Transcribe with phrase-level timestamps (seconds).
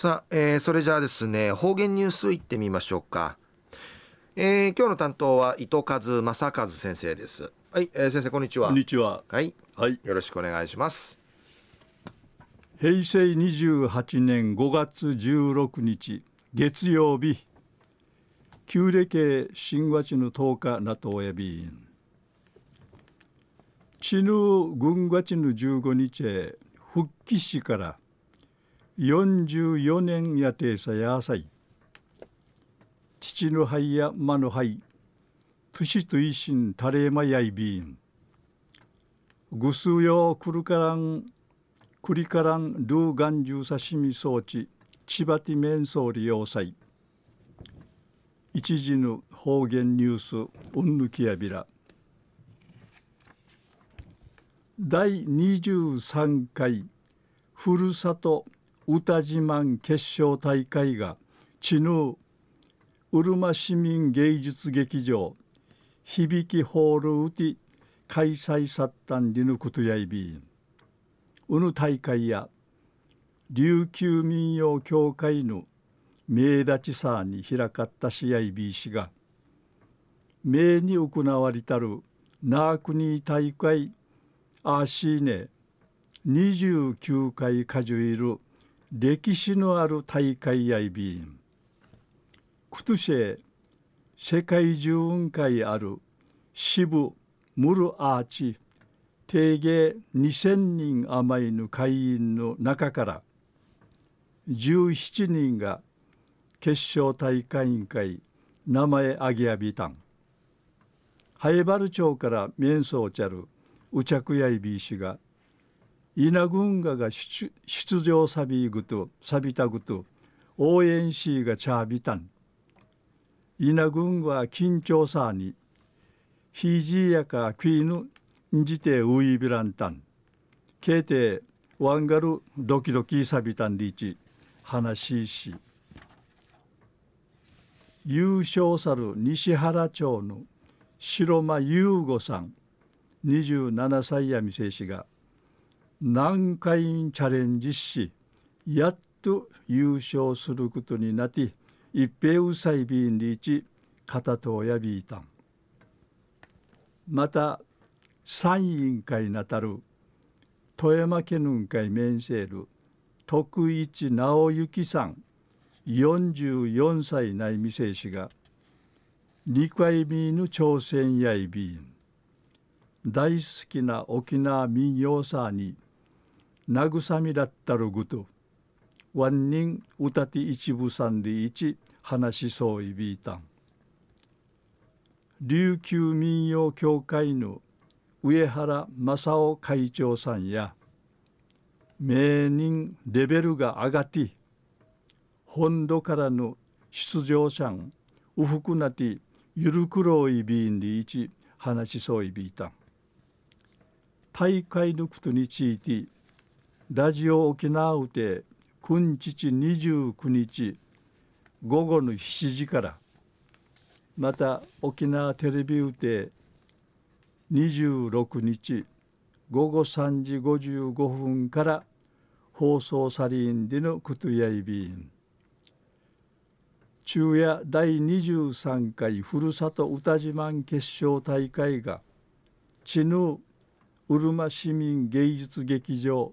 [0.00, 3.36] さあ、えー、それじゃあですね方言ニュースいってみましょうか、
[4.34, 7.52] えー、今日の担当は糸数正和先生です。
[7.70, 8.68] はい、えー、先生こんにちは。
[8.68, 9.22] こんにちは。
[9.28, 11.18] はい、はい、よろしくお願いします。
[12.78, 16.22] 平成28年5月16日
[16.54, 17.44] 月曜日。
[18.64, 21.86] 旧暦新和地の10日なとおやびん。
[24.00, 24.32] ちぬ
[24.76, 26.54] 軍がちぬ15日へ
[26.94, 27.99] 復帰しから
[29.00, 31.46] 44年やてさやさい。
[33.18, 34.78] 父の灰や魔の灰
[35.72, 37.96] 年と一心たれまやいびん。
[39.52, 41.24] ぐすよくるからん
[42.02, 44.68] くりからんルーガンジュ刺身装置
[45.06, 46.74] 千葉ティメンソーリ要塞。
[48.52, 50.36] 一時の方言ニュース
[50.74, 51.66] うんぬきやびら。
[54.78, 56.84] 第23回
[57.54, 58.44] ふるさと
[58.92, 61.16] 歌自慢決勝大会が
[61.60, 62.16] 知ぬ
[63.12, 65.36] うるま市民芸術劇場
[66.02, 67.56] 響きホールウティ
[68.08, 70.32] 開催さったんりぬことやいび。
[70.32, 70.42] ん
[71.48, 72.48] うぬ大会や
[73.52, 75.62] 琉球民謡協会の
[76.28, 79.10] 名立ちさに開かった試合びしが
[80.44, 82.02] 名に行われたる
[82.42, 83.92] ナークニー大会
[84.64, 85.48] アーシーネ
[86.26, 88.40] 29回かじゅいる
[88.92, 91.38] 歴史のある大会やいびん。
[92.72, 93.38] クトシェ
[94.18, 95.98] 世界中運会ある
[96.52, 97.12] 支部
[97.54, 98.58] ムルアーチ
[99.28, 103.22] 定芸2000人余りの会員の中から
[104.48, 105.80] 17人が
[106.58, 108.20] 決勝大会委員会
[108.66, 109.98] 名前あげやびたん。
[111.38, 113.46] ハエバル町から面相ちゃる
[113.92, 115.20] うちゃくやいびいしが
[116.16, 120.04] 稲軍河が出場さびぐとさびたぐと
[120.58, 122.28] 応援しがちゃびたん。
[123.58, 125.54] 稲軍は緊張さに
[126.52, 128.06] ひじやかくいぬ
[128.54, 130.02] んじてういびらんたん。
[130.80, 131.42] けいて
[131.78, 134.18] ワンガルドキドキさびたんりち
[134.62, 135.56] 話しし。
[138.04, 140.38] 優勝さる西原町の
[140.98, 142.52] 白間優吾さん
[143.24, 145.06] 27歳や店氏が
[146.02, 148.10] 何回チャレンジし
[148.66, 151.52] やっと優勝することになって
[151.92, 153.66] 一平うさいびんりち
[154.06, 155.28] 片とやびいたん。
[157.06, 157.60] また
[158.24, 159.82] 参委員会なたる
[160.74, 162.66] 富山県の会面せる
[163.26, 165.22] 徳一直之さん
[165.86, 168.30] 44歳内未成氏が
[169.46, 171.86] 二回目の挑戦やいびん。
[173.06, 175.74] 大好きな沖縄民謡さに
[176.70, 178.26] 慰みだったるぐと
[179.12, 183.42] ワンニン歌て一部三里一話しそういびいたん。
[185.42, 187.60] 琉球民謡協会の
[188.22, 190.74] 上原正夫会長さんや
[191.98, 194.30] 名人レベルが上がって
[195.46, 196.56] 本土からの
[196.92, 197.92] 出場者ん
[198.36, 199.18] うふくなて
[199.56, 202.72] ゆるくろいびんりいち話しそういびいたん。
[204.32, 206.04] 大会のことについて
[206.92, 208.42] ラジオ沖縄うて
[208.82, 210.76] 君父29日
[211.64, 212.96] 午後の7時から
[214.16, 216.30] また沖縄テレビうて
[217.52, 218.84] 26日
[219.52, 221.84] 午後3時55分から
[222.54, 225.08] 放送さりんでのことやいびん。
[227.04, 232.00] 昼夜第23回ふるさと歌自慢決勝大会が
[232.84, 233.38] 知ぬ
[234.08, 236.32] うるま市民芸術劇場